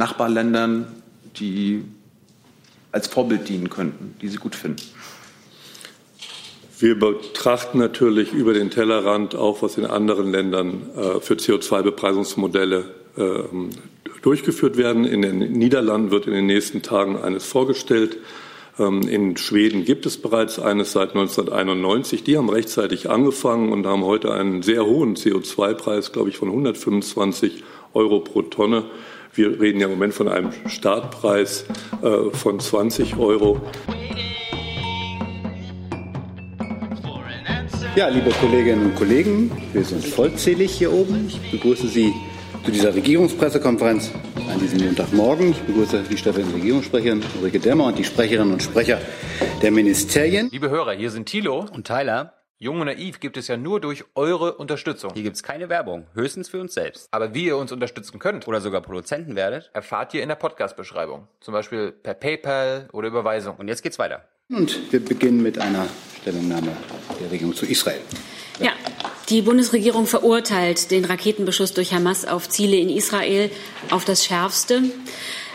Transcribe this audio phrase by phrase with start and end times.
[0.00, 0.86] Nachbarländern,
[1.36, 1.84] die
[2.90, 4.82] als Vorbild dienen könnten, die Sie gut finden?
[6.78, 12.84] Wir betrachten natürlich über den Tellerrand auch, was in anderen Ländern äh, für CO2-Bepreisungsmodelle
[13.18, 13.22] äh,
[14.22, 15.04] durchgeführt werden.
[15.04, 18.16] In den Niederlanden wird in den nächsten Tagen eines vorgestellt.
[18.78, 22.24] Ähm, in Schweden gibt es bereits eines seit 1991.
[22.24, 27.62] Die haben rechtzeitig angefangen und haben heute einen sehr hohen CO2-Preis, glaube ich, von 125
[27.92, 28.84] Euro pro Tonne.
[29.32, 31.64] Wir reden ja im Moment von einem Startpreis
[32.02, 33.60] äh, von 20 Euro.
[37.94, 41.26] Ja, liebe Kolleginnen und Kollegen, wir sind vollzählig hier oben.
[41.28, 42.12] Ich begrüße Sie
[42.64, 44.12] zu dieser Regierungspressekonferenz
[44.52, 45.50] an diesem Montagmorgen.
[45.50, 49.00] Ich begrüße die stellvertretende Regierungssprecherin Ulrike Demmer und die Sprecherinnen und Sprecher
[49.62, 50.48] der Ministerien.
[50.50, 52.39] Liebe Hörer, hier sind Thilo und Tyler.
[52.62, 55.14] Jung und Naiv gibt es ja nur durch eure Unterstützung.
[55.14, 57.08] Hier gibt es keine Werbung, höchstens für uns selbst.
[57.10, 61.26] Aber wie ihr uns unterstützen könnt oder sogar Produzenten werdet, erfahrt ihr in der Podcast-Beschreibung.
[61.40, 63.56] Zum Beispiel per PayPal oder Überweisung.
[63.56, 64.28] Und jetzt geht's weiter.
[64.50, 65.86] Und wir beginnen mit einer
[66.20, 66.76] Stellungnahme
[67.18, 68.02] der Regierung zu Israel.
[68.58, 68.72] Ja,
[69.30, 73.50] die Bundesregierung verurteilt den Raketenbeschuss durch Hamas auf Ziele in Israel
[73.88, 74.82] auf das Schärfste.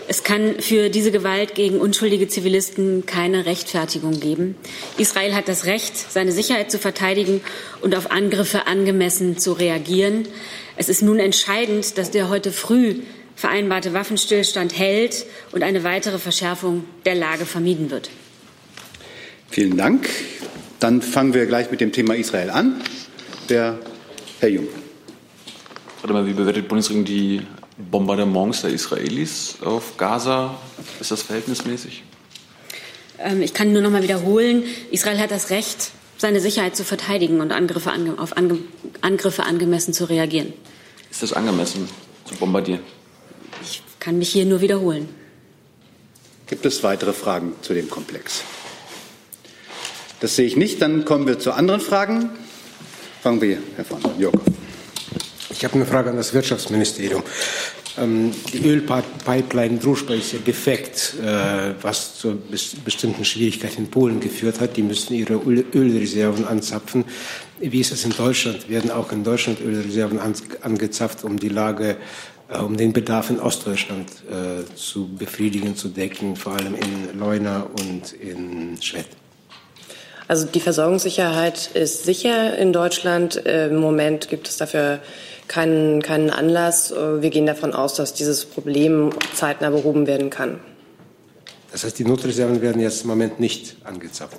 [0.08, 4.56] Es kann für diese Gewalt gegen unschuldige Zivilisten keine Rechtfertigung geben.
[4.98, 7.42] Israel hat das Recht, seine Sicherheit zu verteidigen
[7.82, 10.28] und auf Angriffe angemessen zu reagieren.
[10.78, 12.98] Es ist nun entscheidend, dass der heute früh
[13.36, 18.10] vereinbarte Waffenstillstand hält und eine weitere Verschärfung der Lage vermieden wird.
[19.50, 20.08] Vielen Dank.
[20.80, 22.82] Dann fangen wir gleich mit dem Thema Israel an.
[23.50, 23.80] Der
[24.40, 24.68] Herr Jung.
[26.02, 27.42] Warte mal, wie bewertet die Bundesregierung die
[27.78, 30.58] Bombardements der Israelis auf Gaza?
[31.00, 32.04] Ist das verhältnismäßig?
[33.20, 37.42] Ähm, ich kann nur noch mal wiederholen, Israel hat das Recht, seine Sicherheit zu verteidigen
[37.42, 38.60] und Angriffe ange auf ange
[39.02, 40.54] Angriffe angemessen zu reagieren.
[41.12, 41.90] Ist das angemessen,
[42.26, 42.82] zu bombardieren?
[43.62, 45.10] Ich kann mich hier nur wiederholen.
[46.48, 48.44] Gibt es weitere Fragen zu dem Komplex?
[50.20, 50.82] Das sehe ich nicht.
[50.82, 52.30] Dann kommen wir zu anderen Fragen.
[53.22, 54.36] Fangen wir, Herr von Jörg.
[55.58, 57.24] Ich habe eine Frage an das Wirtschaftsministerium.
[57.98, 62.38] Ähm, die Ölpipeline Druschba ist ja defekt, äh, was zu
[62.84, 64.76] bestimmten Schwierigkeiten in Polen geführt hat.
[64.76, 67.06] Die müssen ihre Ölreserven anzapfen.
[67.60, 68.70] Wie ist es in Deutschland?
[68.70, 70.20] Werden auch in Deutschland Ölreserven
[70.62, 71.96] angezapft, um die Lage,
[72.50, 77.62] äh, um den Bedarf in Ostdeutschland äh, zu befriedigen, zu decken, vor allem in Leuna
[77.62, 79.08] und in Schwedt?
[80.28, 83.36] Also die Versorgungssicherheit ist sicher in Deutschland.
[83.36, 85.00] Im Moment gibt es dafür
[85.48, 86.92] keinen, keinen Anlass.
[86.92, 90.60] Äh, wir gehen davon aus, dass dieses Problem zeitnah behoben werden kann.
[91.72, 94.38] Das heißt, die Notreserven werden jetzt im Moment nicht angezapft?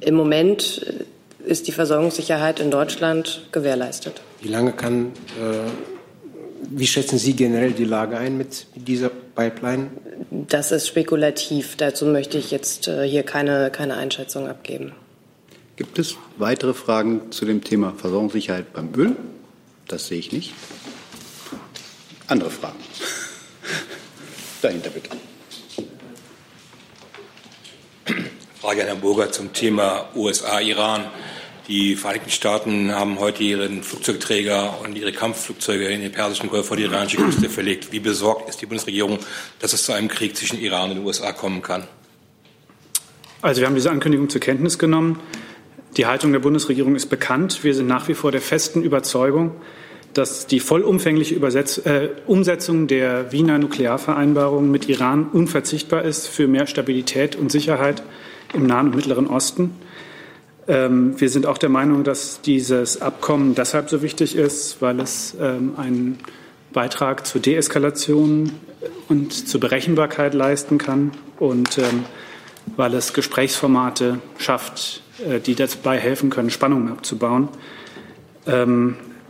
[0.00, 4.20] Im Moment äh, ist die Versorgungssicherheit in Deutschland gewährleistet.
[4.42, 5.06] Wie lange kann,
[5.40, 5.68] äh,
[6.70, 9.88] wie schätzen Sie generell die Lage ein mit dieser Pipeline?
[10.30, 11.76] Das ist spekulativ.
[11.76, 14.92] Dazu möchte ich jetzt äh, hier keine, keine Einschätzung abgeben.
[15.76, 19.16] Gibt es weitere Fragen zu dem Thema Versorgungssicherheit beim Öl?
[19.88, 20.52] Das sehe ich nicht.
[22.26, 22.76] Andere Fragen?
[24.62, 25.10] Dahinter bitte.
[28.60, 31.06] Frage an Herrn Burger zum Thema USA-Iran.
[31.68, 36.76] Die Vereinigten Staaten haben heute ihren Flugzeugträger und ihre Kampfflugzeuge in den Persischen Golf vor
[36.76, 37.92] die iranische Küste verlegt.
[37.92, 39.18] Wie besorgt ist die Bundesregierung,
[39.58, 41.84] dass es zu einem Krieg zwischen Iran und den USA kommen kann?
[43.40, 45.20] Also wir haben diese Ankündigung zur Kenntnis genommen.
[45.98, 47.64] Die Haltung der Bundesregierung ist bekannt.
[47.64, 49.50] Wir sind nach wie vor der festen Überzeugung,
[50.14, 56.68] dass die vollumfängliche Übersetz äh, Umsetzung der Wiener Nuklearvereinbarung mit Iran unverzichtbar ist für mehr
[56.68, 58.04] Stabilität und Sicherheit
[58.54, 59.72] im Nahen und Mittleren Osten.
[60.68, 65.36] Ähm, wir sind auch der Meinung, dass dieses Abkommen deshalb so wichtig ist, weil es
[65.40, 66.18] ähm, einen
[66.72, 68.52] Beitrag zur Deeskalation
[69.08, 71.10] und zur Berechenbarkeit leisten kann
[71.40, 72.04] und ähm,
[72.76, 77.48] weil es Gesprächsformate schafft, äh, die dabei helfen können, Spannungen abzubauen.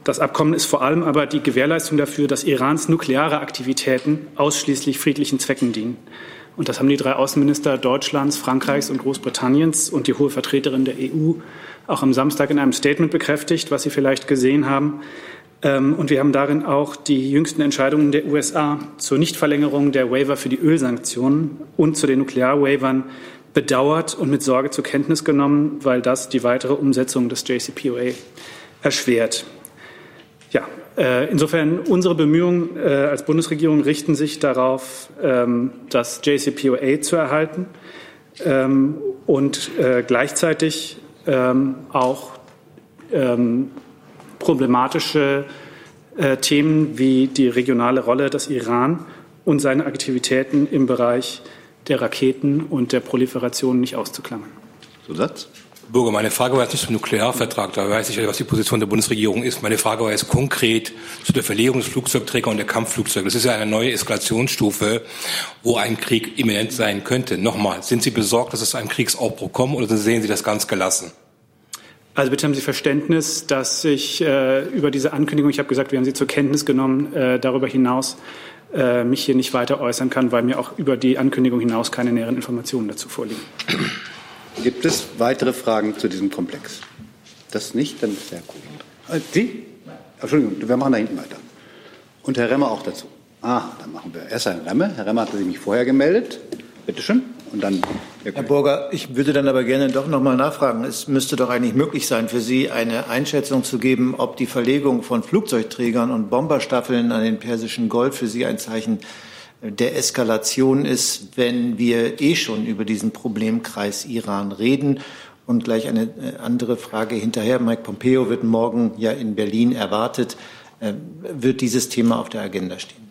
[0.04, 5.40] Das Abkommen ist vor allem aber die Gewährleistung dafür, dass Irans nukleare Aktivitäten ausschließlich friedlichen
[5.40, 5.96] Zwecken dienen.
[6.56, 10.94] Und das haben die drei Außenminister Deutschlands, Frankreichs und Großbritanniens und die hohe Vertreterin der
[10.94, 11.34] EU
[11.86, 15.00] auch am Samstag in einem Statement bekräftigt, was Sie vielleicht gesehen haben.
[15.62, 20.36] Ähm, und wir haben darin auch die jüngsten Entscheidungen der USA zur Nichtverlängerung der Waiver
[20.36, 23.04] für die Ölsanktionen und zu den Nuklearwaivern
[23.54, 28.12] bedauert und mit Sorge zur Kenntnis genommen, weil das die weitere Umsetzung des JCPOA
[28.82, 29.44] erschwert.
[30.52, 30.66] Ja,
[30.96, 37.66] äh, insofern unsere Bemühungen äh, als Bundesregierung richten sich darauf, ähm, das JCPOA zu erhalten
[38.44, 40.98] ähm, und äh, gleichzeitig
[41.92, 42.30] auch
[44.48, 45.44] problematische
[46.40, 49.04] Themen wie die regionale Rolle des Iran
[49.44, 51.42] und seine Aktivitäten im Bereich
[51.88, 54.48] der Raketen und der Proliferation nicht auszuklammern.
[55.06, 55.48] Zusatz?
[55.92, 58.80] Bürger, meine Frage war jetzt nicht zum Nuklearvertrag, da weiß ich ja, was die Position
[58.80, 59.62] der Bundesregierung ist.
[59.62, 60.92] Meine Frage war jetzt konkret
[61.24, 63.26] zu der Verlegung des Flugzeugträgers und der Kampfflugzeuge.
[63.26, 65.02] Das ist ja eine neue Eskalationsstufe,
[65.62, 67.36] wo ein Krieg imminent sein könnte.
[67.36, 70.66] Nochmal, sind Sie besorgt, dass es zu einem Kriegsaufbruch kommt oder sehen Sie das ganz
[70.66, 71.12] gelassen?
[72.18, 75.98] Also bitte haben Sie Verständnis, dass ich äh, über diese Ankündigung, ich habe gesagt, wir
[75.98, 78.16] haben sie zur Kenntnis genommen, äh, darüber hinaus
[78.74, 82.10] äh, mich hier nicht weiter äußern kann, weil mir auch über die Ankündigung hinaus keine
[82.10, 83.40] näheren Informationen dazu vorliegen.
[84.64, 86.80] Gibt es weitere Fragen zu diesem Komplex?
[87.52, 88.60] Das nicht, dann ist Herr Kuhn.
[89.16, 89.66] Äh, Sie?
[90.20, 91.36] Entschuldigung, wir machen da hinten weiter.
[92.24, 93.06] Und Herr Remmer auch dazu.
[93.42, 94.90] Ah, dann machen wir erst Herrn Remmer.
[94.96, 96.40] Herr Remmer hatte sich vorher gemeldet.
[96.84, 97.22] Bitte schön.
[97.52, 97.80] Und dann
[98.24, 100.84] Herr, Burger, ich würde dann aber gerne doch noch mal nachfragen.
[100.84, 105.02] Es müsste doch eigentlich möglich sein, für Sie eine Einschätzung zu geben, ob die Verlegung
[105.02, 108.98] von Flugzeugträgern und Bomberstaffeln an den Persischen Golf für Sie ein Zeichen
[109.62, 115.00] der Eskalation ist, wenn wir eh schon über diesen Problemkreis Iran reden.
[115.46, 117.58] Und gleich eine äh, andere Frage hinterher.
[117.58, 120.36] Mike Pompeo wird morgen ja in Berlin erwartet.
[120.80, 120.92] Äh,
[121.22, 123.07] wird dieses Thema auf der Agenda stehen?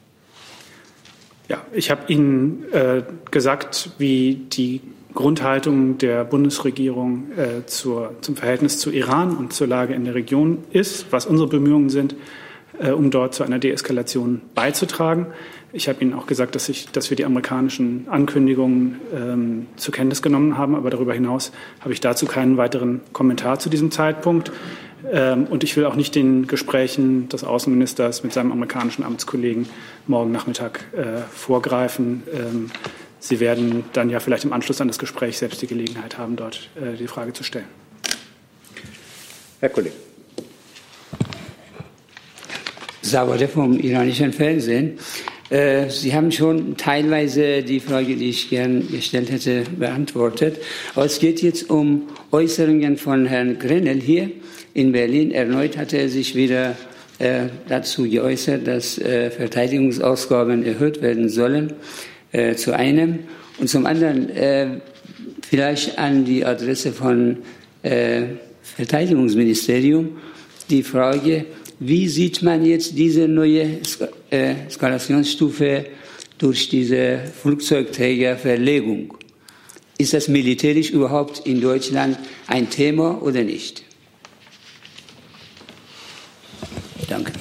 [1.47, 4.81] Ja, ich habe Ihnen äh, gesagt, wie die
[5.13, 10.63] Grundhaltung der Bundesregierung äh, zur, zum Verhältnis zu Iran und zur Lage in der Region
[10.71, 12.15] ist, was unsere Bemühungen sind,
[12.79, 15.27] äh, um dort zu einer Deeskalation beizutragen.
[15.71, 20.21] Ich habe Ihnen auch gesagt, dass, ich, dass wir die amerikanischen Ankündigungen ähm, zur Kenntnis
[20.21, 24.51] genommen haben, aber darüber hinaus habe ich dazu keinen weiteren Kommentar zu diesem Zeitpunkt.
[25.11, 29.67] Ähm, und ich will auch nicht den Gesprächen des Außenministers mit seinem amerikanischen Amtskollegen
[30.07, 32.23] morgen Nachmittag äh, vorgreifen.
[32.33, 32.71] Ähm,
[33.19, 36.69] Sie werden dann ja vielleicht im Anschluss an das Gespräch selbst die Gelegenheit haben, dort
[36.75, 37.65] äh, die Frage zu stellen.
[39.59, 39.95] Herr Kollege.
[43.01, 44.99] Sauer vom iranischen Fernsehen.
[45.49, 50.57] Äh, Sie haben schon teilweise die Frage, die ich gern gestellt hätte, beantwortet.
[50.93, 54.29] Aber es geht jetzt um Äußerungen von Herrn Grenell hier
[54.77, 55.31] in Berlin.
[55.31, 56.77] Erneut hat er sich wieder
[57.17, 61.73] äh, dazu geäußert, dass äh, Verteidigungsausgaben erhöht werden sollen,
[62.31, 63.19] äh, zu einem.
[63.57, 64.67] Und zum anderen äh,
[65.41, 67.37] vielleicht an die Adresse von
[67.81, 68.21] äh,
[68.61, 70.17] Verteidigungsministerium
[70.69, 71.45] die Frage,
[71.79, 73.79] wie sieht man jetzt diese neue
[74.29, 75.85] äh, Eskalationsstufe
[76.37, 79.15] durch diese Flugzeugträgerverlegung?
[79.97, 83.86] Ist das militärisch überhaupt in Deutschland ein Thema oder nicht?
[87.07, 87.31] Danke.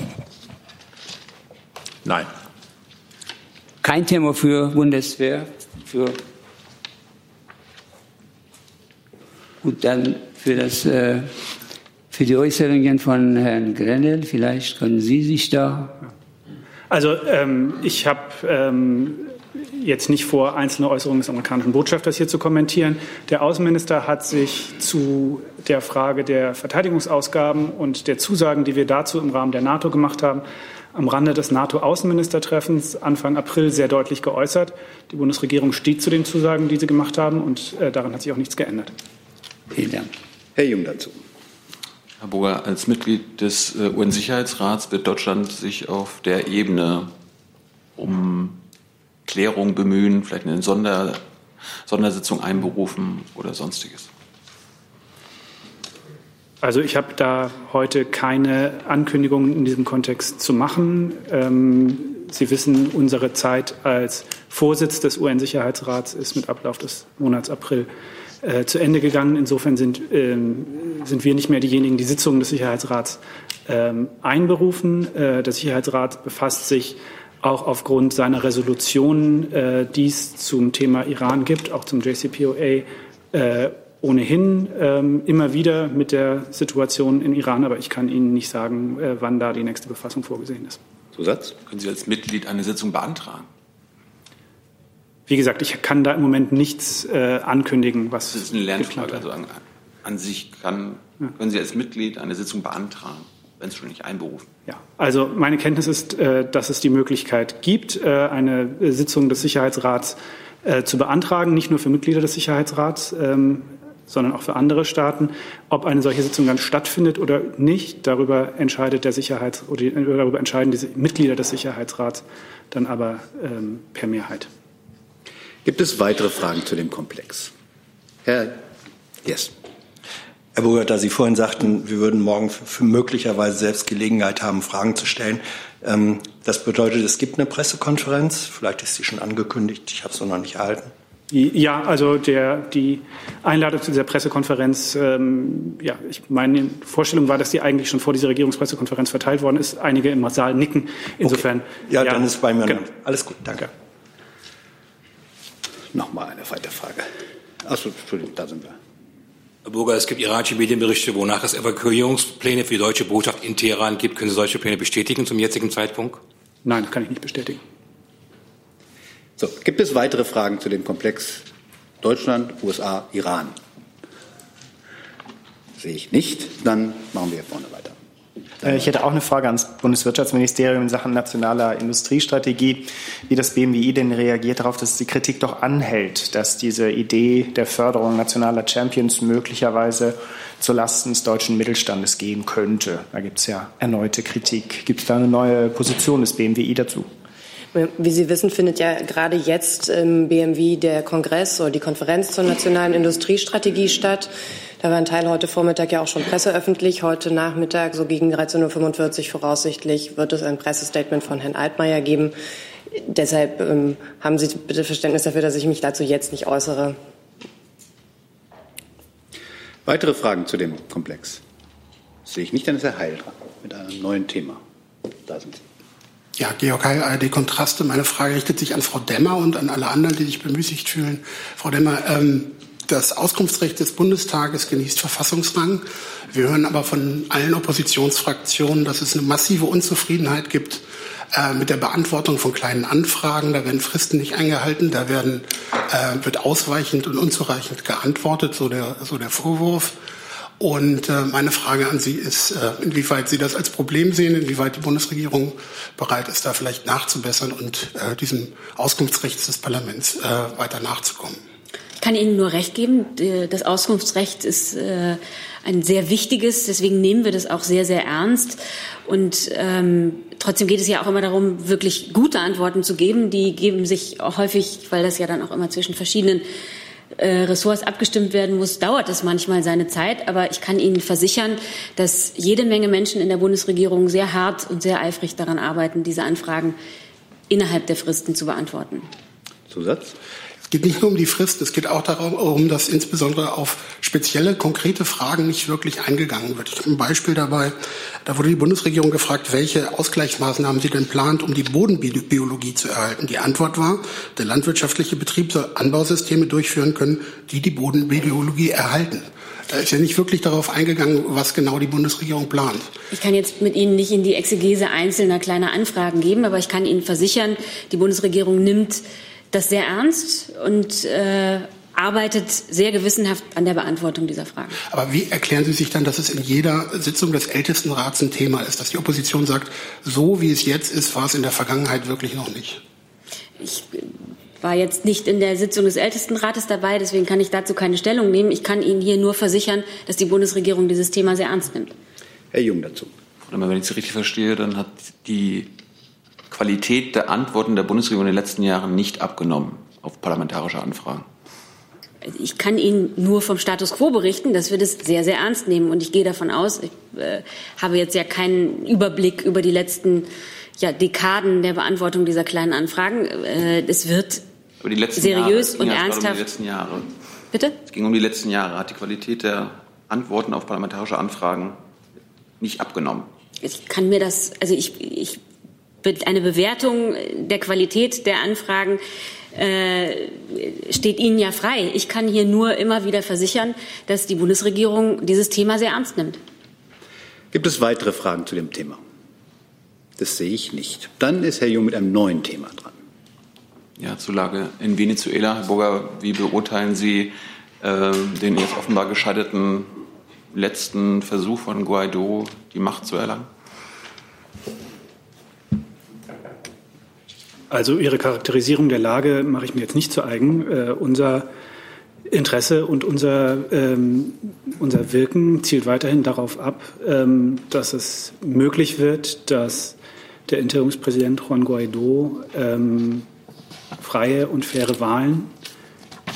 [2.04, 2.26] Nein.
[3.82, 5.46] Kein Thema für Bundeswehr,
[5.84, 6.12] für
[9.62, 11.20] gut, dann für das äh,
[12.10, 14.22] für die Äußerungen von Herrn Grenell.
[14.22, 15.88] Vielleicht können Sie sich da.
[16.88, 19.16] Also ähm, ich habe ähm,
[19.82, 22.98] jetzt nicht vor, einzelne Äußerungen des amerikanischen Botschafters hier zu kommentieren.
[23.30, 29.18] Der Außenminister hat sich zu der Frage der Verteidigungsausgaben und der Zusagen, die wir dazu
[29.18, 30.42] im Rahmen der NATO gemacht haben,
[30.92, 34.72] am Rande des NATO-Außenministertreffens Anfang April sehr deutlich geäußert.
[35.10, 38.32] Die Bundesregierung steht zu den Zusagen, die sie gemacht haben, und äh, daran hat sich
[38.32, 38.90] auch nichts geändert.
[39.68, 40.08] Vielen Dank.
[40.54, 41.10] Herr Jung dazu.
[42.20, 47.08] Herr Burger, als Mitglied des äh, UN-Sicherheitsrats wird Deutschland sich auf der Ebene
[47.96, 48.50] um
[49.26, 51.14] Klärung bemühen, vielleicht eine Sonder
[51.84, 54.08] Sondersitzung einberufen oder sonstiges?
[56.60, 61.12] Also ich habe da heute keine Ankündigungen in diesem Kontext zu machen.
[61.30, 61.98] Ähm,
[62.30, 67.86] Sie wissen, unsere Zeit als Vorsitz des UN-Sicherheitsrats ist mit Ablauf des Monats April
[68.42, 69.36] äh, zu Ende gegangen.
[69.36, 70.66] Insofern sind, ähm,
[71.04, 73.20] sind wir nicht mehr diejenigen, die Sitzungen des Sicherheitsrats
[73.68, 75.14] ähm, einberufen.
[75.14, 76.96] Äh, der Sicherheitsrat befasst sich
[77.46, 82.82] auch aufgrund seiner Resolutionen, äh, die es zum Thema Iran gibt, auch zum JCPOA,
[83.32, 83.70] äh,
[84.02, 87.64] ohnehin ähm, immer wieder mit der Situation in Iran.
[87.64, 90.80] Aber ich kann Ihnen nicht sagen, äh, wann da die nächste Befassung vorgesehen ist.
[91.12, 91.54] Zusatz?
[91.68, 93.44] Können Sie als Mitglied eine Sitzung beantragen?
[95.26, 98.34] Wie gesagt, ich kann da im Moment nichts äh, ankündigen, was.
[98.34, 99.14] Das ist eine Lernfrage.
[99.14, 99.46] Also an,
[100.04, 100.96] an sich kann,
[101.38, 103.24] können Sie als Mitglied eine Sitzung beantragen,
[103.58, 104.46] wenn es schon nicht einberufen.
[104.66, 109.42] Ja, also meine Kenntnis ist, äh, dass es die Möglichkeit gibt, äh, eine Sitzung des
[109.42, 110.16] Sicherheitsrats
[110.64, 113.62] äh, zu beantragen, nicht nur für Mitglieder des Sicherheitsrats, ähm,
[114.06, 115.30] sondern auch für andere Staaten.
[115.68, 120.70] Ob eine solche Sitzung dann stattfindet oder nicht, darüber entscheidet der Sicherheits oder darüber entscheiden
[120.70, 122.22] die Mitglieder des Sicherheitsrats
[122.70, 124.48] dann aber ähm, per Mehrheit.
[125.64, 127.52] Gibt es weitere Fragen zu dem Komplex?
[128.24, 128.52] Herr
[129.26, 129.50] Yes.
[130.56, 135.04] Herr Burger, da Sie vorhin sagten, wir würden morgen möglicherweise selbst Gelegenheit haben, Fragen zu
[135.04, 135.38] stellen.
[135.84, 138.46] Ähm, das bedeutet, es gibt eine Pressekonferenz.
[138.46, 139.82] Vielleicht ist sie schon angekündigt.
[139.92, 140.90] Ich habe es noch nicht erhalten.
[141.30, 143.02] Ja, also der, die
[143.42, 148.14] Einladung zu dieser Pressekonferenz, ähm, ja, ich meine Vorstellung war, dass die eigentlich schon vor
[148.14, 149.76] dieser Regierungspressekonferenz verteilt worden ist.
[149.76, 150.88] Einige im Saal nicken.
[151.18, 151.56] Insofern.
[151.58, 151.94] Okay.
[151.96, 152.80] Ja, ja, dann ist bei mir genau.
[153.04, 153.36] alles gut.
[153.44, 153.68] Danke.
[155.92, 157.02] Nochmal eine weitere Frage.
[157.68, 158.85] Achso, Entschuldigung, da sind wir.
[159.66, 163.98] Herr Burger, es gibt iranische Medienberichte, wonach es Evakuierungspläne für die deutsche Botschaft in Teheran
[163.98, 164.14] gibt.
[164.14, 166.20] Können Sie solche Pläne bestätigen zum jetzigen Zeitpunkt?
[166.62, 167.58] Nein, das kann ich nicht bestätigen.
[169.34, 171.40] So, gibt es weitere Fragen zu dem Komplex
[172.00, 173.48] Deutschland, USA, Iran?
[175.78, 176.46] Sehe ich nicht.
[176.62, 177.95] Dann machen wir vorne weiter.
[178.62, 182.86] Äh, ich hätte auch eine Frage ans Bundeswirtschaftsministerium in Sachen nationaler Industriestrategie,
[183.28, 187.66] wie das BMWI denn reagiert darauf, dass die Kritik doch anhält, dass diese Idee der
[187.66, 190.14] Förderung nationaler Champions möglicherweise
[190.60, 193.00] zulasten des deutschen Mittelstandes gehen könnte.
[193.12, 194.86] Da gibt es ja erneute Kritik.
[194.86, 197.04] Gibt es da eine neue Position des BMWI dazu?
[197.98, 202.44] Wie Sie wissen, findet ja gerade jetzt im BMW der Kongress oder die Konferenz zur
[202.44, 204.30] nationalen Industriestrategie statt.
[204.86, 207.02] Da war ein Teil heute Vormittag ja auch schon presseöffentlich.
[207.02, 212.30] Heute Nachmittag, so gegen 13.45 Uhr voraussichtlich, wird es ein Pressestatement von Herrn Altmaier geben.
[213.08, 216.94] Deshalb ähm, haben Sie bitte Verständnis dafür, dass ich mich dazu jetzt nicht äußere.
[219.86, 221.40] Weitere Fragen zu dem Komplex?
[222.22, 224.56] sehe ich nicht, dann ist Herr Heil dran mit einem neuen Thema.
[225.26, 225.62] Da sind Sie.
[226.40, 227.82] Ja, Georg Heil, ARD Kontraste.
[227.82, 231.24] Meine Frage richtet sich an Frau Demmer und an alle anderen, die sich bemüßigt fühlen.
[231.56, 232.52] Frau Demmer, ähm,
[232.86, 235.82] das Auskunftsrecht des Bundestages genießt Verfassungsrang.
[236.32, 240.80] Wir hören aber von allen Oppositionsfraktionen, dass es eine massive Unzufriedenheit gibt
[241.34, 243.52] äh, mit der Beantwortung von kleinen Anfragen.
[243.52, 245.42] Da werden Fristen nicht eingehalten, da werden,
[245.92, 249.92] äh, wird ausweichend und unzureichend geantwortet, so der, so der Vorwurf.
[250.58, 254.76] Und äh, meine Frage an Sie ist, äh, inwieweit Sie das als Problem sehen, inwieweit
[254.76, 255.52] die Bundesregierung
[255.98, 261.36] bereit ist, da vielleicht nachzubessern und äh, diesem Auskunftsrecht des Parlaments äh, weiter nachzukommen.
[261.96, 263.06] Ich kann Ihnen nur recht geben.
[263.48, 265.16] Das Auskunftsrecht ist äh,
[265.64, 268.58] ein sehr wichtiges, deswegen nehmen wir das auch sehr, sehr ernst.
[269.06, 273.30] Und ähm, trotzdem geht es ja auch immer darum, wirklich gute Antworten zu geben.
[273.30, 276.42] Die geben sich auch häufig, weil das ja dann auch immer zwischen verschiedenen
[277.16, 280.28] äh, Ressorts abgestimmt werden muss, dauert es manchmal seine Zeit.
[280.28, 281.52] Aber ich kann Ihnen versichern,
[281.96, 286.24] dass jede Menge Menschen in der Bundesregierung sehr hart und sehr eifrig daran arbeiten, diese
[286.24, 286.74] Anfragen
[287.48, 289.00] innerhalb der Fristen zu beantworten.
[289.70, 290.14] Zusatz?
[290.66, 294.56] Es geht nicht nur um die Frist, es geht auch darum, dass insbesondere auf spezielle,
[294.56, 296.70] konkrete Fragen nicht wirklich eingegangen wird.
[296.70, 297.72] Ich habe ein Beispiel dabei.
[298.24, 303.28] Da wurde die Bundesregierung gefragt, welche Ausgleichsmaßnahmen sie denn plant, um die Bodenbiologie zu erhalten.
[303.28, 304.00] Die Antwort war,
[304.38, 307.20] der landwirtschaftliche Betrieb soll Anbausysteme durchführen können,
[307.52, 309.22] die die Bodenbiologie erhalten.
[309.68, 312.80] Da ist ja nicht wirklich darauf eingegangen, was genau die Bundesregierung plant.
[313.12, 316.68] Ich kann jetzt mit Ihnen nicht in die Exegese einzelner kleiner Anfragen geben, aber ich
[316.68, 317.56] kann Ihnen versichern,
[317.92, 318.96] die Bundesregierung nimmt
[319.50, 321.60] das sehr ernst und äh,
[321.96, 324.70] arbeitet sehr gewissenhaft an der Beantwortung dieser Fragen.
[324.92, 328.60] Aber wie erklären Sie sich dann, dass es in jeder Sitzung des Ältestenrats ein Thema
[328.60, 329.72] ist, dass die Opposition sagt,
[330.04, 332.82] so wie es jetzt ist, war es in der Vergangenheit wirklich noch nicht?
[333.58, 333.84] Ich
[334.60, 338.30] war jetzt nicht in der Sitzung des Ältestenrates dabei, deswegen kann ich dazu keine Stellung
[338.30, 338.50] nehmen.
[338.50, 341.92] Ich kann Ihnen hier nur versichern, dass die Bundesregierung dieses Thema sehr ernst nimmt.
[342.50, 343.06] Herr Jung dazu.
[343.50, 344.88] Wenn ich es richtig verstehe, dann hat
[345.26, 345.68] die
[346.56, 351.22] Qualität der Antworten der Bundesregierung in den letzten Jahren nicht abgenommen auf parlamentarische Anfragen.
[352.40, 355.90] Ich kann Ihnen nur vom Status quo berichten, dass wir das sehr, sehr ernst nehmen.
[355.90, 357.42] Und ich gehe davon aus, ich äh,
[357.80, 360.24] habe jetzt ja keinen Überblick über die letzten
[360.78, 363.26] ja, Dekaden der Beantwortung dieser kleinen Anfragen.
[363.26, 364.40] Äh, es wird
[365.10, 365.82] seriös Jahre.
[365.82, 366.26] und ernsthaft.
[366.26, 367.02] Um die letzten Jahre.
[367.52, 367.72] Bitte?
[367.84, 368.78] Es ging um die letzten Jahre.
[368.78, 369.72] Hat die Qualität der
[370.08, 371.74] Antworten auf parlamentarische Anfragen
[372.60, 373.24] nicht abgenommen?
[373.60, 375.40] Ich kann mir das, also ich, ich
[376.26, 378.98] eine Bewertung der Qualität der Anfragen
[379.56, 380.28] äh,
[380.90, 381.90] steht Ihnen ja frei.
[381.94, 383.74] Ich kann hier nur immer wieder versichern,
[384.06, 386.38] dass die Bundesregierung dieses Thema sehr ernst nimmt.
[387.52, 388.98] Gibt es weitere Fragen zu dem Thema?
[390.18, 391.08] Das sehe ich nicht.
[391.18, 392.92] Dann ist Herr Jung mit einem neuen Thema dran.
[393.98, 395.56] Ja, zur Lage in Venezuela.
[395.56, 397.32] Herr Burger, wie beurteilen Sie
[397.82, 399.86] äh, den jetzt offenbar gescheiterten
[400.54, 402.44] letzten Versuch von Guaido,
[402.74, 403.46] die Macht zu erlangen?
[407.68, 410.70] Also Ihre Charakterisierung der Lage mache ich mir jetzt nicht zu eigen.
[410.70, 411.48] Äh, unser
[412.30, 414.32] Interesse und unser, ähm,
[414.78, 419.96] unser Wirken zielt weiterhin darauf ab, ähm, dass es möglich wird, dass
[420.50, 423.22] der Interimspräsident Juan Guaido ähm,
[424.00, 425.44] freie und faire Wahlen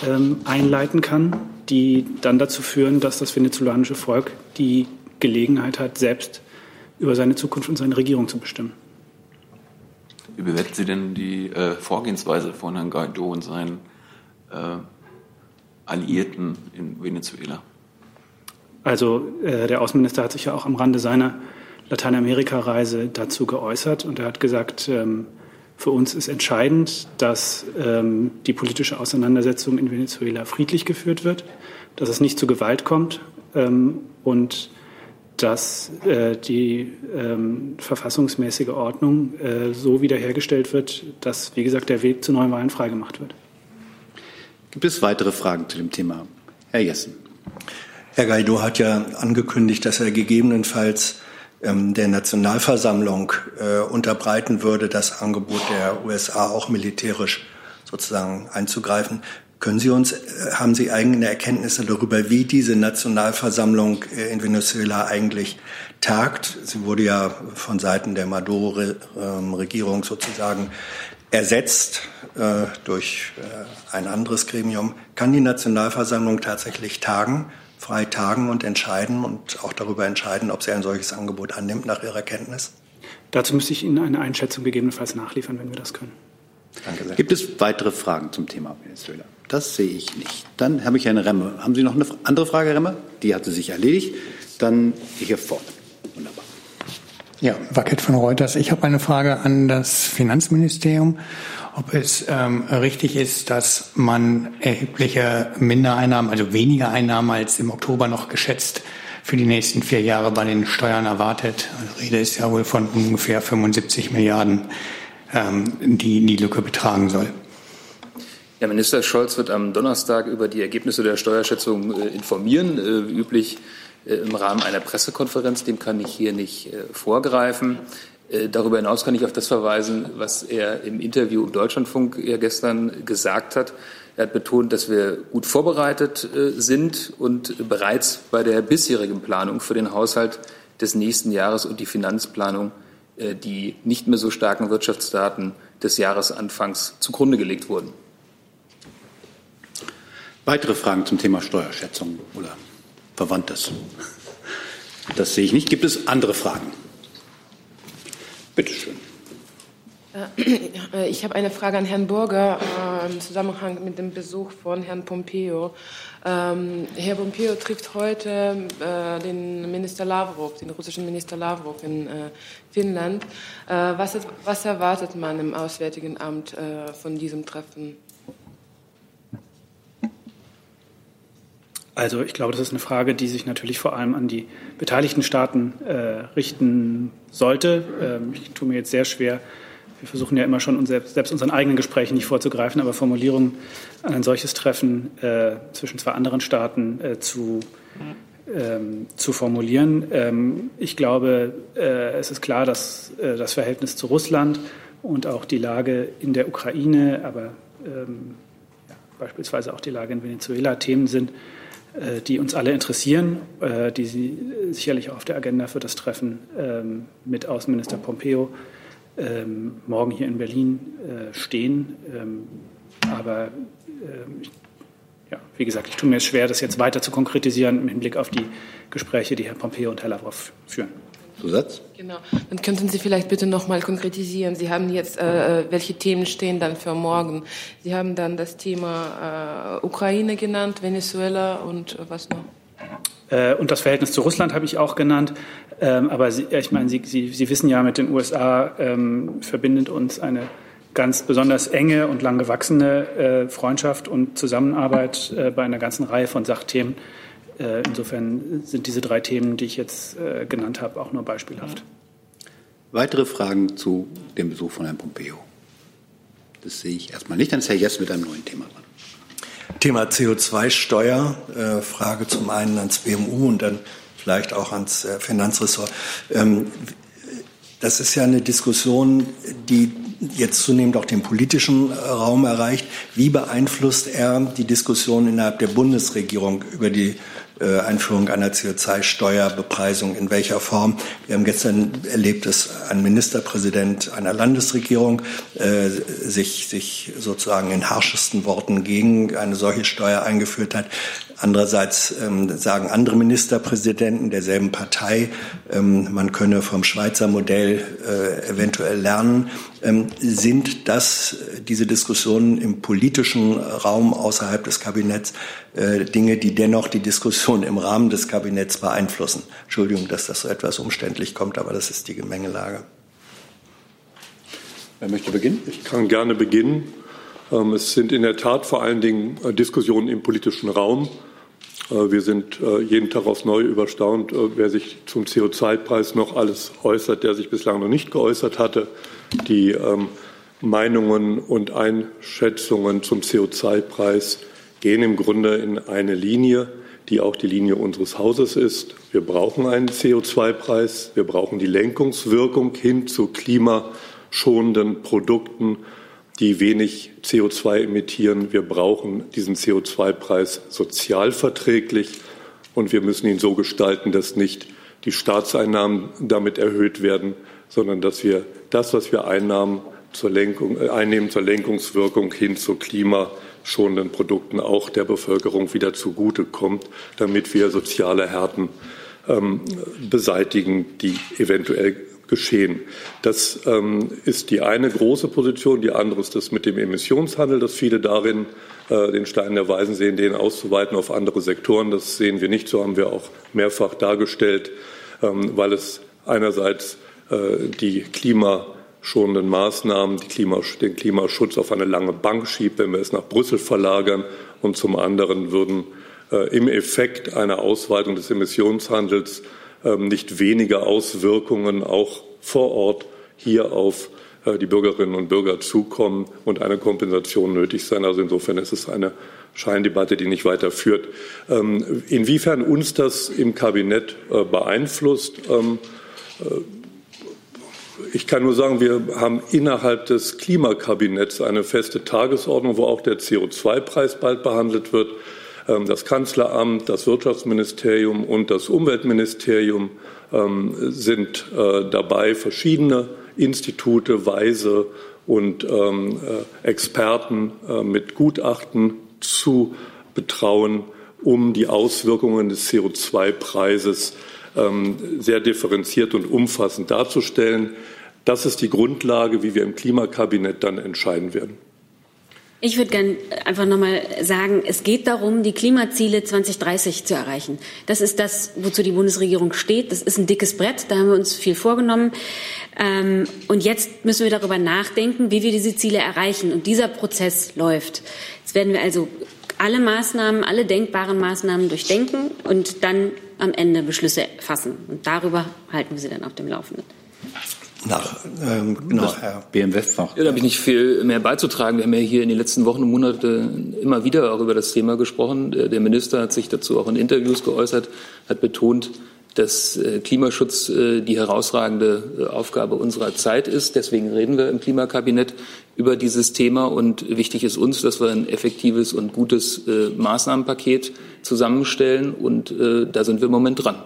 [0.06, 1.36] ähm, einleiten kann,
[1.68, 4.86] die dann dazu führen, dass das venezolanische Volk die
[5.20, 6.40] Gelegenheit hat, selbst
[6.98, 8.72] über seine Zukunft und seine Regierung zu bestimmen.
[10.40, 13.78] Wie bewerten Sie denn die äh, Vorgehensweise von Herrn Guaido und seinen
[14.50, 14.76] äh,
[15.84, 17.60] Alliierten in Venezuela?
[18.82, 21.34] Also äh, der Außenminister hat sich ja auch am Rande seiner
[21.90, 25.26] Lateinamerika-Reise dazu geäußert und er hat gesagt, ähm,
[25.76, 31.44] für uns ist entscheidend, dass ähm, die politische Auseinandersetzung in Venezuela friedlich geführt wird,
[31.96, 33.20] dass es nicht zu Gewalt kommt
[33.54, 34.70] ähm, und
[35.42, 42.24] dass äh, die ähm, verfassungsmäßige Ordnung äh, so wiederhergestellt wird, dass, wie gesagt, der Weg
[42.24, 43.34] zu neuen Wahlen freigemacht wird.
[44.70, 46.26] Gibt es weitere Fragen zu dem Thema?
[46.70, 47.14] Herr Jessen.
[48.14, 51.20] Herr Guaido hat ja angekündigt, dass er gegebenenfalls
[51.62, 57.46] ähm, der Nationalversammlung äh, unterbreiten würde, das Angebot der USA auch militärisch
[57.84, 59.22] sozusagen einzugreifen.
[59.60, 65.06] Können Sie uns, äh, haben Sie eigene Erkenntnisse darüber, wie diese Nationalversammlung äh, in Venezuela
[65.06, 65.58] eigentlich
[66.00, 66.58] tagt?
[66.64, 70.70] Sie wurde ja von Seiten der Maduro-Regierung ähm, sozusagen
[71.30, 72.00] ersetzt
[72.34, 73.32] äh, durch
[73.92, 74.94] ein anderes Gremium.
[75.14, 77.52] Kann die Nationalversammlung tatsächlich tagen?
[77.80, 82.02] frei tagen und entscheiden und auch darüber entscheiden, ob sie ein solches Angebot annimmt nach
[82.02, 82.74] ihrer Kenntnis?
[83.30, 86.12] Dazu müsste ich Ihnen eine Einschätzung gegebenenfalls nachliefern, wenn wir das können.
[86.84, 87.16] Danke sehr.
[87.16, 89.24] Gibt es weitere Fragen zum Thema Venezuela?
[89.48, 90.46] Das sehe ich nicht.
[90.56, 91.54] Dann habe ich eine Remme.
[91.58, 92.96] Haben Sie noch eine andere Frage, Remme?
[93.22, 94.14] Die hatte sich erledigt.
[94.58, 95.64] Dann hier vorne.
[96.14, 96.44] Wunderbar.
[97.40, 98.54] Ja, Wackett von Reuters.
[98.54, 101.18] Ich habe eine Frage an das Finanzministerium
[101.76, 108.08] ob es ähm, richtig ist, dass man erhebliche Mindereinnahmen, also weniger Einnahmen als im Oktober
[108.08, 108.82] noch geschätzt,
[109.22, 111.68] für die nächsten vier Jahre bei den Steuern erwartet.
[111.80, 114.62] Also Rede ist ja wohl von ungefähr 75 Milliarden,
[115.32, 117.28] die die Lücke betragen soll.
[118.60, 123.14] Ja, Minister Scholz wird am Donnerstag über die Ergebnisse der Steuerschätzung äh, informieren, äh, wie
[123.14, 123.56] üblich
[124.04, 125.64] äh, im Rahmen einer Pressekonferenz.
[125.64, 127.78] Dem kann ich hier nicht vorgreifen.
[128.52, 133.04] Darüber hinaus kann ich auf das verweisen, was er im Interview im Deutschlandfunk ja gestern
[133.04, 133.72] gesagt hat.
[134.16, 139.74] Er hat betont, dass wir gut vorbereitet sind und bereits bei der bisherigen Planung für
[139.74, 140.38] den Haushalt
[140.80, 142.70] des nächsten Jahres und die Finanzplanung
[143.20, 145.52] die nicht mehr so starken Wirtschaftsdaten
[145.82, 147.92] des Jahresanfangs zugrunde gelegt wurden.
[150.44, 152.56] Weitere Fragen zum Thema Steuerschätzung oder
[153.16, 153.70] Verwandtes?
[155.16, 155.68] Das sehe ich nicht.
[155.68, 156.72] Gibt es andere Fragen?
[158.56, 158.96] Bitte schön.
[160.36, 162.58] Äh, ich habe eine Frage an Herrn Burger
[163.04, 165.74] äh, im Zusammenhang mit dem Besuch von Herrn Pompeo.
[166.24, 172.08] Ähm, Herr Pompeo trifft heute äh, den Minister Lavrov, den russischen Minister Lavrov in
[172.70, 173.24] Finnland.
[173.66, 176.54] Was, was erwartet man im Auswärtigen Amt
[177.00, 177.96] von diesem Treffen?
[182.00, 185.22] Also ich glaube, das ist eine Frage, die sich natürlich vor allem an die beteiligten
[185.22, 185.92] Staaten äh,
[186.34, 187.84] richten sollte.
[188.00, 189.40] Ähm, ich tue mir jetzt sehr schwer,
[190.00, 193.56] wir versuchen ja immer schon selbst, unseren eigenen Gesprächen nicht vorzugreifen, aber Formulierungen
[194.02, 197.60] an ein solches Treffen äh, zwischen zwei anderen Staaten äh, zu,
[198.54, 200.06] ähm, zu formulieren.
[200.10, 204.58] Ähm, ich glaube, äh, es ist klar, dass äh, das Verhältnis zu Russland
[205.02, 207.52] und auch die Lage in der Ukraine, aber
[207.84, 208.36] ähm,
[208.88, 211.30] ja, beispielsweise auch die Lage in Venezuela Themen sind,
[211.92, 214.38] äh, die uns alle interessieren, äh, die Sie
[214.70, 218.50] sicherlich auch auf der Agenda für das Treffen ähm, mit Außenminister Pompeo
[219.20, 221.96] ähm, morgen hier in Berlin äh, stehen.
[222.12, 222.48] Ähm,
[223.10, 223.50] aber
[225.30, 228.16] ja, wie gesagt, ich tue mir es schwer, das jetzt weiter zu konkretisieren im Hinblick
[228.16, 228.46] auf die
[228.90, 230.88] Gespräche, die Herr Pompeo und Herr Lavrov führen.
[231.40, 231.80] Zusatz?
[231.96, 232.18] Genau.
[232.50, 234.56] Dann könnten Sie vielleicht bitte noch mal konkretisieren.
[234.56, 237.44] Sie haben jetzt, äh, welche Themen stehen dann für morgen?
[237.82, 242.44] Sie haben dann das Thema äh, Ukraine genannt, Venezuela und äh, was noch?
[243.30, 245.32] Äh, und das Verhältnis zu Russland habe ich auch genannt.
[245.80, 249.88] Ähm, aber Sie, ich meine, Sie, Sie, Sie wissen ja, mit den USA ähm, verbindet
[249.88, 250.48] uns eine
[250.92, 256.26] ganz besonders enge und lang gewachsene äh, Freundschaft und Zusammenarbeit äh, bei einer ganzen Reihe
[256.26, 256.96] von Sachthemen.
[257.86, 260.16] Insofern sind diese drei Themen, die ich jetzt
[260.48, 261.84] genannt habe, auch nur beispielhaft.
[262.90, 265.36] Weitere Fragen zu dem Besuch von Herrn Pompeo?
[266.62, 267.52] Das sehe ich erstmal nicht.
[267.52, 268.82] Dann ist Herr Jess mit einem neuen Thema dran.
[269.78, 271.36] Thema CO2-Steuer.
[271.54, 273.78] Äh, Frage zum einen ans BMU und dann
[274.16, 275.90] vielleicht auch ans äh, Finanzressort.
[276.30, 276.72] Ähm,
[277.80, 279.26] das ist ja eine Diskussion,
[279.68, 279.92] die
[280.36, 282.86] jetzt zunehmend auch den politischen Raum erreicht.
[283.14, 287.14] Wie beeinflusst er die Diskussion innerhalb der Bundesregierung über die äh,
[287.64, 290.96] Einführung einer CO2-Steuerbepreisung in welcher Form.
[291.26, 295.22] Wir haben gestern erlebt, dass ein Ministerpräsident einer Landesregierung
[295.54, 300.86] äh, sich, sich sozusagen in harschesten Worten gegen eine solche Steuer eingeführt hat.
[301.42, 305.30] Andererseits ähm, sagen andere Ministerpräsidenten derselben Partei,
[305.72, 309.50] ähm, man könne vom Schweizer Modell äh, eventuell lernen.
[309.82, 315.32] Ähm, sind das äh, diese Diskussionen im politischen Raum außerhalb des Kabinetts
[315.74, 319.42] äh, Dinge, die dennoch die Diskussion im Rahmen des Kabinetts beeinflussen?
[319.62, 322.84] Entschuldigung, dass das so etwas umständlich kommt, aber das ist die Gemengelage.
[324.98, 325.62] Wer möchte beginnen?
[325.66, 326.92] Ich kann gerne beginnen.
[327.50, 331.08] Ähm, es sind in der Tat vor allen Dingen äh, Diskussionen im politischen Raum.
[331.90, 336.36] Äh, wir sind äh, jeden Tag aufs Neue überstaunt, äh, wer sich zum CO2-Preis noch
[336.36, 338.88] alles äußert, der sich bislang noch nicht geäußert hatte.
[339.48, 340.08] Die ähm,
[340.60, 344.40] Meinungen und Einschätzungen zum CO2-Preis
[344.80, 346.68] gehen im Grunde in eine Linie,
[347.08, 348.94] die auch die Linie unseres Hauses ist.
[349.12, 351.12] Wir brauchen einen CO2-Preis.
[351.14, 355.78] Wir brauchen die Lenkungswirkung hin zu klimaschonenden Produkten
[356.40, 358.52] die wenig CO2 emittieren.
[358.52, 362.20] Wir brauchen diesen CO2-Preis sozialverträglich
[362.74, 364.66] und wir müssen ihn so gestalten, dass nicht
[365.04, 367.34] die Staatseinnahmen damit erhöht werden,
[367.68, 372.74] sondern dass wir das, was wir Einnahmen zur Lenkung, äh, einnehmen zur Lenkungswirkung hin zu
[372.74, 378.70] klimaschonenden Produkten auch der Bevölkerung wieder zugutekommt, damit wir soziale Härten
[379.28, 379.60] ähm,
[380.10, 382.80] beseitigen, die eventuell geschehen.
[383.20, 385.82] Das ähm, ist die eine große Position.
[385.82, 388.46] Die andere ist das mit dem Emissionshandel, dass viele darin
[388.88, 391.90] äh, den Stein der Weisen sehen, den auszuweiten auf andere Sektoren.
[391.90, 392.68] Das sehen wir nicht.
[392.68, 394.70] So haben wir auch mehrfach dargestellt,
[395.22, 396.96] ähm, weil es einerseits
[397.30, 403.00] äh, die klimaschonenden Maßnahmen, die Klima, den Klimaschutz auf eine lange Bank schiebt, wenn wir
[403.00, 404.24] es nach Brüssel verlagern.
[404.62, 405.84] Und zum anderen würden
[406.30, 409.42] äh, im Effekt einer Ausweitung des Emissionshandels
[409.82, 414.10] nicht weniger Auswirkungen auch vor Ort hier auf
[414.44, 418.04] äh, die Bürgerinnen und Bürger zukommen und eine Kompensation nötig sein.
[418.04, 419.12] Also insofern ist es eine
[419.54, 421.08] Scheindebatte, die nicht weiterführt.
[421.48, 425.78] Ähm, inwiefern uns das im Kabinett äh, beeinflusst, ähm,
[426.40, 426.60] äh,
[428.14, 433.18] ich kann nur sagen, wir haben innerhalb des Klimakabinetts eine feste Tagesordnung, wo auch der
[433.18, 435.10] CO2-Preis bald behandelt wird.
[435.70, 439.90] Ähm, das Kanzleramt, das Wirtschaftsministerium und das Umweltministerium
[440.32, 444.86] ähm, sind äh, dabei, verschiedene Institute, Weise
[445.26, 446.20] und ähm,
[446.64, 449.74] äh, Experten äh, mit Gutachten zu
[450.14, 450.84] betrauen,
[451.22, 454.14] um die Auswirkungen des CO2-Preises
[455.20, 457.76] sehr differenziert und umfassend darzustellen.
[458.24, 461.56] Das ist die Grundlage, wie wir im Klimakabinett dann entscheiden werden.
[462.62, 467.58] Ich würde gerne einfach nochmal sagen, es geht darum, die Klimaziele 2030 zu erreichen.
[467.86, 469.90] Das ist das, wozu die Bundesregierung steht.
[469.90, 472.12] Das ist ein dickes Brett, da haben wir uns viel vorgenommen.
[472.78, 476.52] Ähm, und jetzt müssen wir darüber nachdenken, wie wir diese Ziele erreichen.
[476.52, 478.02] Und dieser Prozess läuft.
[478.42, 479.08] Jetzt werden wir also
[479.56, 484.76] alle Maßnahmen, alle denkbaren Maßnahmen durchdenken und dann am Ende Beschlüsse fassen.
[484.86, 486.84] Und darüber halten wir Sie dann auf dem Laufenden
[487.86, 490.16] nach ähm, genau, Herr BM Westfach.
[490.16, 491.78] Ja, da habe ich nicht viel mehr beizutragen.
[491.78, 494.72] Wir haben ja hier in den letzten Wochen und Monaten immer wieder auch über das
[494.72, 495.50] Thema gesprochen.
[495.50, 497.88] Der Minister hat sich dazu auch in Interviews geäußert,
[498.28, 498.90] hat betont,
[499.34, 503.76] dass äh, Klimaschutz äh, die herausragende äh, Aufgabe unserer Zeit ist.
[503.76, 505.34] Deswegen reden wir im Klimakabinett
[505.76, 506.66] über dieses Thema.
[506.66, 509.62] Und wichtig ist uns, dass wir ein effektives und gutes
[509.96, 512.12] Maßnahmenpaket zusammenstellen.
[512.12, 513.76] Und da sind wir im Moment dran.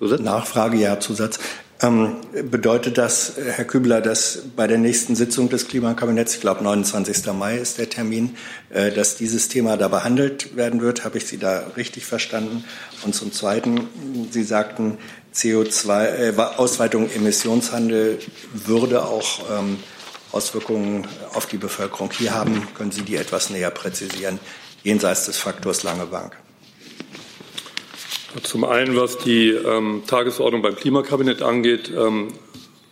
[0.00, 1.40] Nachfrage, ja, Zusatz.
[1.80, 2.16] Ähm,
[2.50, 7.26] bedeutet das, Herr Kübler, dass bei der nächsten Sitzung des Klimakabinetts, ich glaube 29.
[7.32, 8.36] Mai ist der Termin,
[8.70, 11.04] äh, dass dieses Thema da behandelt werden wird?
[11.04, 12.64] Habe ich Sie da richtig verstanden?
[13.04, 13.86] Und zum Zweiten,
[14.30, 14.98] Sie sagten,
[15.32, 18.18] CO2, äh, Ausweitung Emissionshandel
[18.52, 19.78] würde auch ähm,
[20.32, 22.66] Auswirkungen auf die Bevölkerung hier haben.
[22.74, 24.40] Können Sie die etwas näher präzisieren,
[24.82, 26.36] jenseits des Faktors Lange Bank?
[28.42, 32.28] Zum einen, was die ähm, Tagesordnung beim Klimakabinett angeht, ähm,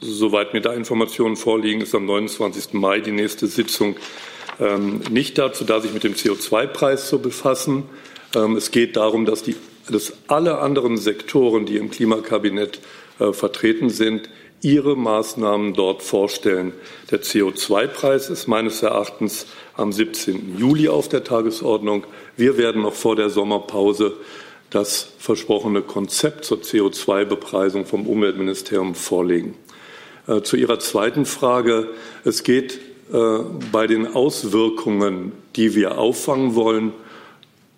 [0.01, 2.75] soweit mir da Informationen vorliegen, ist am 29.
[2.75, 3.97] Mai die nächste Sitzung
[4.59, 7.85] ähm, nicht dazu, da sich mit dem CO2-Preis zu befassen.
[8.35, 9.57] Ähm, es geht darum, dass, die,
[9.91, 12.81] dass alle anderen Sektoren, die im Klimakabinett
[13.19, 14.29] äh, vertreten sind,
[14.63, 16.73] ihre Maßnahmen dort vorstellen.
[17.11, 20.57] Der CO2-Preis ist meines Erachtens am 17.
[20.59, 22.05] Juli auf der Tagesordnung.
[22.37, 24.15] Wir werden noch vor der Sommerpause
[24.71, 29.55] das versprochene Konzept zur CO2-Bepreisung vom Umweltministerium vorlegen.
[30.27, 31.89] Äh, zu Ihrer zweiten Frage.
[32.25, 32.81] Es geht
[33.13, 33.39] äh,
[33.71, 36.93] bei den Auswirkungen, die wir auffangen wollen,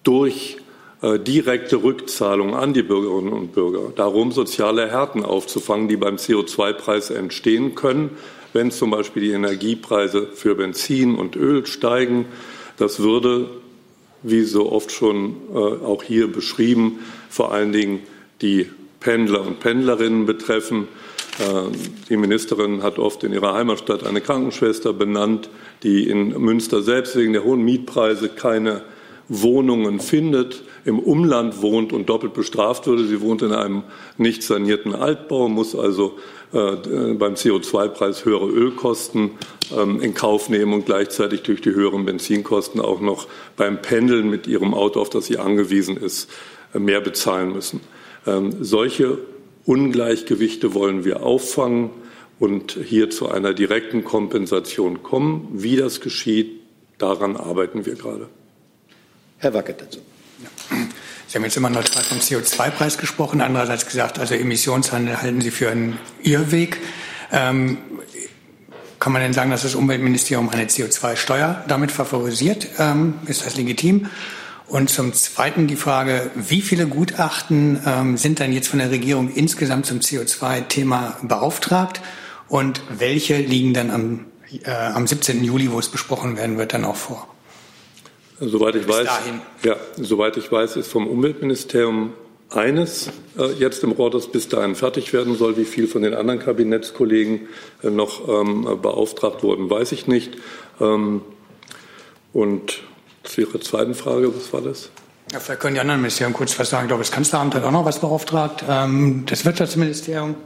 [0.03, 0.57] durch
[1.03, 3.93] äh, direkte Rückzahlung an die Bürgerinnen und Bürger.
[3.95, 8.17] Darum soziale Härten aufzufangen, die beim CO2-Preis entstehen können,
[8.55, 12.25] wenn zum Beispiel die Energiepreise für Benzin und Öl steigen.
[12.79, 13.51] Das würde,
[14.23, 17.01] wie so oft schon äh, auch hier beschrieben,
[17.31, 18.01] vor allen Dingen
[18.43, 18.69] die
[19.01, 20.89] Pendler und Pendlerinnen betreffen.
[21.39, 21.73] Äh,
[22.09, 25.49] die Ministerin hat oft in ihrer Heimatstadt eine Krankenschwester benannt,
[25.83, 28.83] die in Münster selbst wegen der hohen Mietpreise keine
[29.29, 33.07] Wohnungen findet, im Umland wohnt und doppelt bestraft würde.
[33.07, 33.83] Sie wohnt in einem
[34.17, 36.17] nicht sanierten Altbau, muss also
[36.53, 36.77] äh,
[37.15, 39.33] beim CO2-Preis höhere Ölkosten
[39.77, 44.47] ähm, in Kauf nehmen und gleichzeitig durch die höheren Benzinkosten auch noch beim Pendeln mit
[44.47, 46.31] ihrem Auto, auf das sie angewiesen ist,
[46.73, 47.81] äh, mehr bezahlen müssen.
[48.27, 49.19] Ähm, solche
[49.67, 51.91] Ungleichgewichte wollen wir auffangen
[52.39, 55.49] und hier zu einer direkten Kompensation kommen.
[55.53, 56.61] Wie das geschieht,
[56.97, 58.29] daran arbeiten wir gerade.
[59.39, 60.01] Herr Wackert dazu.
[61.29, 65.71] Sie haben jetzt immer neutral vom CO2-Preis gesprochen, andererseits gesagt, also Emissionshandel halten Sie für
[65.71, 66.79] einen Irrweg.
[67.31, 67.79] Ähm,
[68.99, 72.69] kann man denn sagen, dass das Umweltministerium eine CO2-Steuer damit favorisiert?
[72.79, 74.09] Ähm, ist das legitim?
[74.67, 79.33] Und zum Zweiten die Frage, wie viele Gutachten ähm, sind dann jetzt von der Regierung
[79.33, 82.01] insgesamt zum CO2-Thema beauftragt
[82.49, 84.27] und welche liegen dann am,
[84.65, 85.45] äh, am 17.
[85.45, 87.29] Juli, wo es besprochen werden wird, dann auch vor?
[88.41, 89.09] Soweit ich weiß,
[89.65, 92.13] ja, soweit ich weiß, ist vom Umweltministerium
[92.51, 95.57] eines äh, jetzt im Rohr, das bis dahin fertig werden soll.
[95.57, 97.49] Wie viel von den anderen Kabinettskollegen
[97.83, 100.37] äh, noch ähm, beauftragt wurden, weiß ich nicht.
[100.81, 101.23] Ähm,
[102.33, 102.81] und
[103.25, 104.91] zu Ihrer zweiten Frage, was war das?
[105.33, 106.85] Ja, vielleicht können die anderen Ministerien kurz was sagen.
[106.85, 108.65] Ich glaube, das Kanzleramt hat auch noch was beauftragt.
[108.69, 110.37] Ähm, das Wirtschaftsministerium.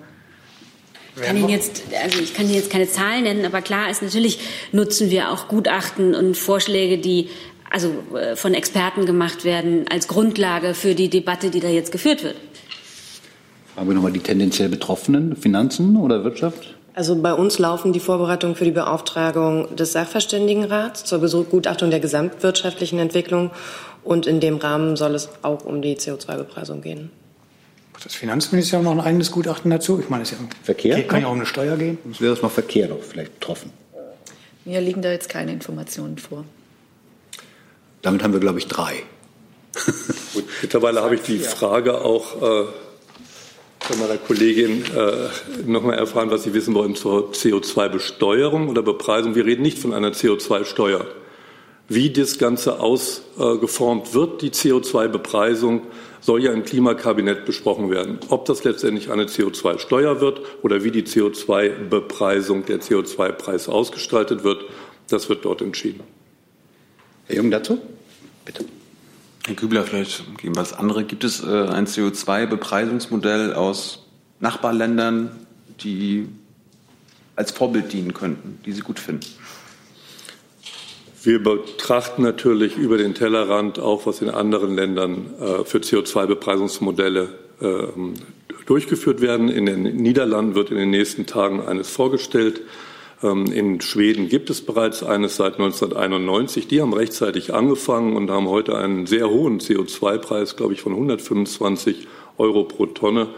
[1.15, 4.03] Ich kann Ihnen jetzt, also ich kann Ihnen jetzt keine Zahlen nennen, aber klar ist
[4.03, 4.39] natürlich,
[4.73, 7.29] nutzen wir auch Gutachten und Vorschläge, die
[7.73, 12.23] also äh, von Experten gemacht werden, als Grundlage für die Debatte, die da jetzt geführt
[12.23, 12.37] wird.
[13.75, 16.75] Fragen wir nochmal die tendenziell Betroffenen, Finanzen oder Wirtschaft?
[16.95, 22.99] Also bei uns laufen die Vorbereitungen für die Beauftragung des Sachverständigenrats zur Begutachtung der gesamtwirtschaftlichen
[22.99, 23.51] Entwicklung.
[24.05, 27.11] Und in dem Rahmen soll es auch um die CO2-Bepreisung gehen.
[28.03, 30.01] Das Finanzministerium noch ein eigenes Gutachten dazu?
[30.01, 31.03] Ich meine, es ja Verkehr?
[31.05, 31.99] kann ja um eine Steuer gehen.
[32.11, 33.71] Es wäre das noch Verkehr noch vielleicht betroffen.
[34.65, 36.45] Mir liegen da jetzt keine Informationen vor.
[38.03, 39.03] Damit haben wir, glaube ich, drei.
[40.35, 42.67] Gut, mittlerweile habe ich die Frage auch äh,
[43.81, 45.29] von meiner Kollegin äh,
[45.67, 49.35] nochmal erfahren, was Sie wissen wollen zur CO2-Besteuerung oder Bepreisung.
[49.35, 51.07] Wir reden nicht von einer CO2-Steuer.
[51.89, 55.83] Wie das Ganze ausgeformt äh, wird, die CO2-Bepreisung,
[56.21, 58.19] soll ja im Klimakabinett besprochen werden.
[58.29, 64.65] Ob das letztendlich eine CO2-Steuer wird oder wie die CO2-Bepreisung, der CO2-Preis ausgestaltet wird,
[65.09, 66.01] das wird dort entschieden.
[67.27, 67.81] Herr Jung dazu?
[68.45, 68.65] Bitte.
[69.47, 71.05] Herr Kübler, vielleicht geben wir das andere.
[71.05, 74.07] Gibt es äh, ein CO2-Bepreisungsmodell aus
[74.41, 75.31] Nachbarländern,
[75.83, 76.29] die
[77.37, 79.27] als Vorbild dienen könnten, die Sie gut finden?
[81.25, 87.29] Wir betrachten natürlich über den Tellerrand auch, was in anderen Ländern äh, für CO2-Bepreisungsmodelle
[87.61, 87.87] äh,
[88.67, 89.49] durchgeführt werden.
[89.49, 92.63] In den Niederlanden wird in den nächsten Tagen eines vorgestellt.
[93.23, 96.69] Ähm, in Schweden gibt es bereits eines seit 1991.
[96.69, 102.09] Die haben rechtzeitig angefangen und haben heute einen sehr hohen CO2-Preis, glaube ich, von 125
[102.39, 103.29] Euro pro Tonne.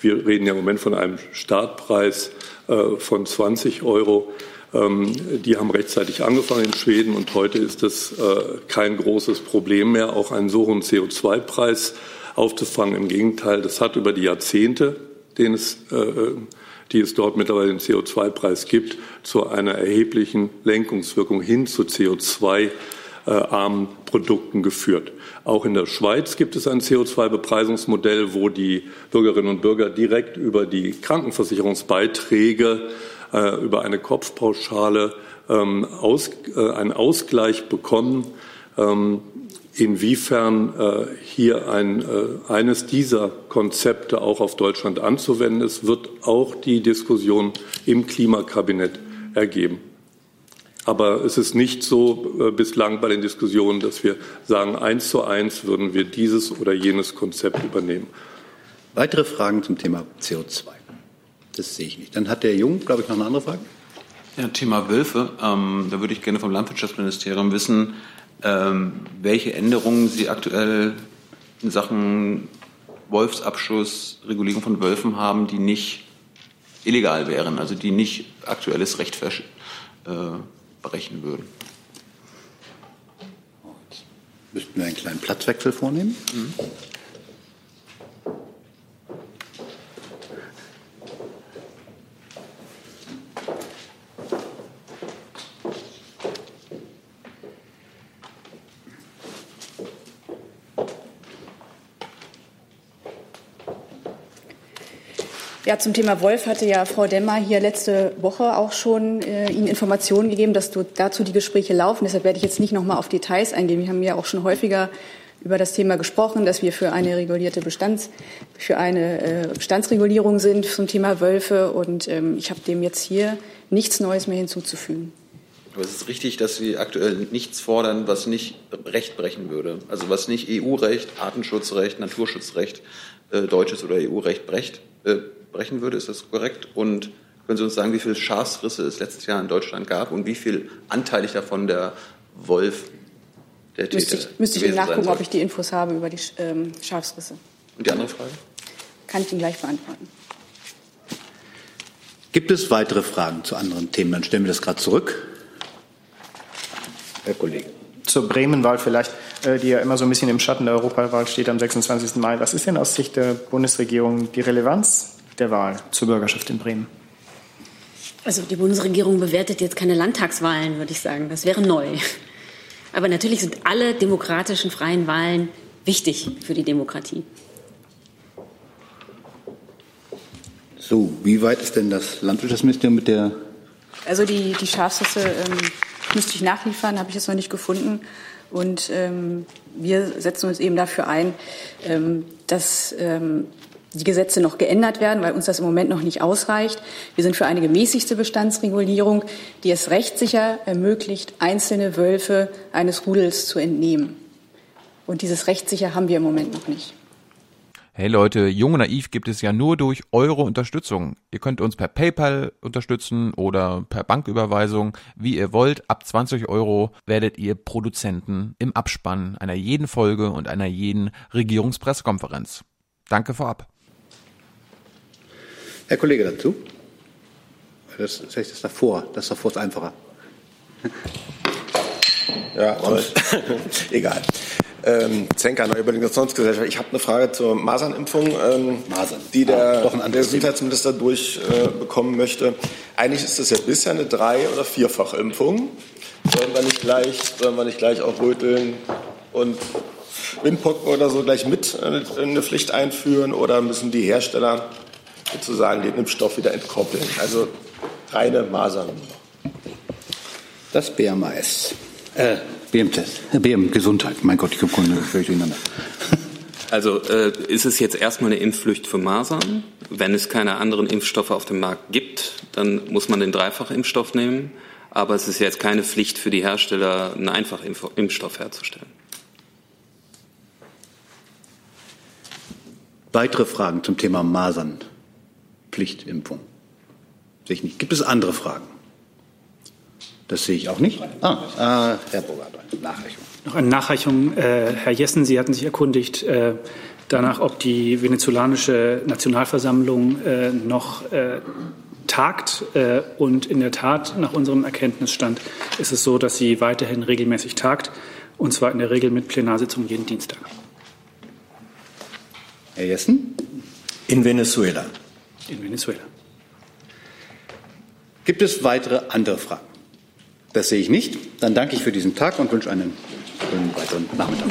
[0.00, 2.30] Wir reden ja im Moment von einem Startpreis
[2.68, 4.32] äh, von 20 Euro.
[4.72, 5.12] Ähm,
[5.44, 10.14] die haben rechtzeitig angefangen in Schweden und heute ist es äh, kein großes Problem mehr,
[10.14, 11.94] auch einen so hohen CO2-Preis
[12.34, 12.96] aufzufangen.
[12.96, 14.96] Im Gegenteil, das hat über die Jahrzehnte,
[15.38, 16.32] den es äh,
[16.94, 24.62] die es dort mittlerweile den CO2-Preis gibt, zu einer erheblichen Lenkungswirkung hin zu CO2-armen Produkten
[24.62, 25.12] geführt.
[25.44, 30.64] Auch in der Schweiz gibt es ein CO2-Bepreisungsmodell, wo die Bürgerinnen und Bürger direkt über
[30.64, 32.88] die Krankenversicherungsbeiträge,
[33.32, 35.14] äh, über eine Kopfpauschale
[35.48, 35.86] ähm,
[36.56, 38.26] äh, einen Ausgleich bekommen.
[38.78, 39.20] Ähm,
[39.76, 46.54] inwiefern äh, hier ein, äh, eines dieser Konzepte auch auf Deutschland anzuwenden ist, wird auch
[46.54, 47.52] die Diskussion
[47.86, 48.98] im Klimakabinett
[49.34, 49.80] ergeben.
[50.86, 55.24] Aber es ist nicht so äh, bislang bei den Diskussionen, dass wir sagen, eins zu
[55.24, 58.06] eins würden wir dieses oder jenes Konzept übernehmen.
[58.94, 60.64] Weitere Fragen zum Thema CO2?
[61.56, 62.16] Das sehe ich nicht.
[62.16, 63.60] Dann hat der Jung, glaube ich, noch eine andere Frage.
[64.36, 65.30] Ja, Thema Wölfe.
[65.40, 67.94] Ähm, da würde ich gerne vom Landwirtschaftsministerium wissen,
[68.42, 70.94] welche Änderungen Sie aktuell
[71.62, 72.48] in Sachen
[73.08, 76.04] Wolfsabschuss, Regulierung von Wölfen haben, die nicht
[76.84, 80.10] illegal wären, also die nicht aktuelles Recht äh,
[80.82, 81.46] berechnen würden.
[84.52, 86.14] Müssten wir einen kleinen Platzwechsel vornehmen?
[86.32, 86.54] Mhm.
[105.66, 109.66] Ja, zum Thema Wolf hatte ja Frau Demmer hier letzte Woche auch schon äh, Ihnen
[109.66, 112.04] Informationen gegeben, dass dazu die Gespräche laufen.
[112.04, 113.80] Deshalb werde ich jetzt nicht noch mal auf Details eingehen.
[113.80, 114.90] Wir haben ja auch schon häufiger
[115.42, 118.10] über das Thema gesprochen, dass wir für eine regulierte Bestands,
[118.58, 121.72] für eine äh, Bestandsregulierung sind zum Thema Wölfe.
[121.72, 123.38] Und ähm, ich habe dem jetzt hier
[123.70, 125.14] nichts Neues mehr hinzuzufügen.
[125.72, 129.78] Aber es ist richtig, dass Sie aktuell nichts fordern, was nicht Recht brechen würde.
[129.88, 132.82] Also was nicht EU-Recht, Artenschutzrecht, Naturschutzrecht,
[133.30, 134.82] äh, deutsches oder EU-Recht brecht.
[135.04, 135.16] Äh,
[135.54, 135.96] brechen würde.
[135.96, 136.68] Ist das korrekt?
[136.74, 137.10] Und
[137.46, 140.34] können Sie uns sagen, wie viele Schafsrisse es letztes Jahr in Deutschland gab und wie
[140.34, 141.94] viel anteilig davon der
[142.36, 142.90] Wolf
[143.76, 146.72] der Täter Müsste ich, müsste ich nachgucken, ob ich die Infos habe über die ähm,
[146.80, 147.34] Schafsrisse.
[147.76, 148.30] Und die andere Frage?
[149.06, 150.08] Kann ich Ihnen gleich beantworten.
[152.32, 154.12] Gibt es weitere Fragen zu anderen Themen?
[154.12, 155.28] Dann stellen wir das gerade zurück.
[157.24, 157.70] Herr Kollege.
[158.04, 159.12] Zur Bremen-Wahl vielleicht,
[159.44, 162.16] äh, die ja immer so ein bisschen im Schatten der Europawahl steht am 26.
[162.16, 162.40] Mai.
[162.40, 166.86] Was ist denn aus Sicht der Bundesregierung die Relevanz der Wahl zur Bürgerschaft in Bremen?
[168.24, 171.28] Also die Bundesregierung bewertet jetzt keine Landtagswahlen, würde ich sagen.
[171.28, 171.98] Das wäre neu.
[172.92, 175.48] Aber natürlich sind alle demokratischen freien Wahlen
[175.84, 177.24] wichtig für die Demokratie.
[180.78, 183.32] So, wie weit ist denn das Landwirtschaftsministerium mit der?
[184.06, 185.58] Also die, die Schafsrisse ähm,
[186.14, 188.00] müsste ich nachliefern, habe ich jetzt noch nicht gefunden.
[188.50, 191.34] Und ähm, wir setzen uns eben dafür ein,
[191.84, 193.46] ähm, dass ähm,
[193.94, 196.82] die Gesetze noch geändert werden, weil uns das im Moment noch nicht ausreicht.
[197.14, 199.24] Wir sind für eine gemäßigte Bestandsregulierung,
[199.62, 204.16] die es rechtssicher ermöglicht, einzelne Wölfe eines Rudels zu entnehmen.
[205.06, 206.94] Und dieses rechtssicher haben wir im Moment noch nicht.
[207.96, 211.14] Hey Leute, Jung und Naiv gibt es ja nur durch eure Unterstützung.
[211.30, 215.88] Ihr könnt uns per PayPal unterstützen oder per Banküberweisung, wie ihr wollt.
[215.88, 222.64] Ab 20 Euro werdet ihr Produzenten im Abspann einer jeden Folge und einer jeden Regierungspressekonferenz.
[223.08, 223.68] Danke vorab.
[225.88, 226.54] Herr Kollege dazu?
[227.98, 229.04] Das, das das davor.
[229.12, 229.92] Das davor ist einfacher.
[232.56, 232.76] Ja,
[233.90, 234.22] egal.
[234.84, 236.68] Ähm, Zenker, Neue Überlegungsgesellschaft.
[236.68, 239.20] Ich habe eine Frage zur Masernimpfung, ähm, Masern.
[239.32, 242.54] die der, ah, der Gesundheitsminister durchbekommen äh, möchte.
[242.96, 245.70] Eigentlich ist das ja bisher eine Drei- oder Vierfachimpfung.
[246.32, 248.74] Sollen wir nicht gleich, sollen wir nicht gleich auch röteln
[249.32, 249.58] und
[250.42, 254.70] Windpocken oder so gleich mit äh, eine Pflicht einführen oder müssen die Hersteller
[255.34, 257.04] sozusagen den Impfstoff wieder entkoppeln.
[257.20, 257.48] Also
[258.12, 258.90] reine Masern.
[260.72, 261.74] Das BMAS.
[262.14, 262.36] Äh,
[262.72, 263.20] BM-Test.
[263.32, 264.22] Äh, BM Gesundheit.
[264.22, 264.70] Mein Gott, ich komme
[265.02, 265.56] völlig durcheinander.
[266.70, 269.62] Also äh, ist es jetzt erstmal eine Impfpflicht für Masern?
[269.90, 274.50] Wenn es keine anderen Impfstoffe auf dem Markt gibt, dann muss man den Dreifachimpfstoff nehmen.
[274.90, 278.86] Aber es ist jetzt keine Pflicht für die Hersteller, einen Einfachimpfstoff herzustellen.
[283.12, 284.78] Weitere Fragen zum Thema Masern?
[285.74, 286.38] Pflichtimpfung.
[287.48, 287.78] Sehe ich nicht.
[287.80, 288.64] Gibt es andere Fragen?
[290.28, 291.02] Das sehe ich auch nicht.
[291.20, 292.46] Ah, äh, Herr Burger,
[292.80, 293.24] Nachreichung.
[293.44, 294.36] Noch eine Nachreichung.
[294.36, 296.54] Äh, Herr Jessen, Sie hatten sich erkundigt äh,
[297.08, 301.40] danach, ob die venezolanische Nationalversammlung äh, noch äh,
[302.06, 302.62] tagt.
[302.74, 305.40] Äh, und in der Tat, nach unserem Erkenntnisstand,
[305.78, 307.90] ist es so, dass sie weiterhin regelmäßig tagt.
[308.38, 310.38] Und zwar in der Regel mit Plenarsitzung jeden Dienstag.
[312.76, 313.34] Herr Jessen?
[314.06, 314.86] In Venezuela
[315.48, 316.00] in Venezuela.
[318.24, 319.66] Gibt es weitere andere Fragen?
[320.52, 321.18] Das sehe ich nicht.
[321.40, 322.96] Dann danke ich für diesen Tag und wünsche einen
[323.50, 324.48] schönen weiteren Nachmittag.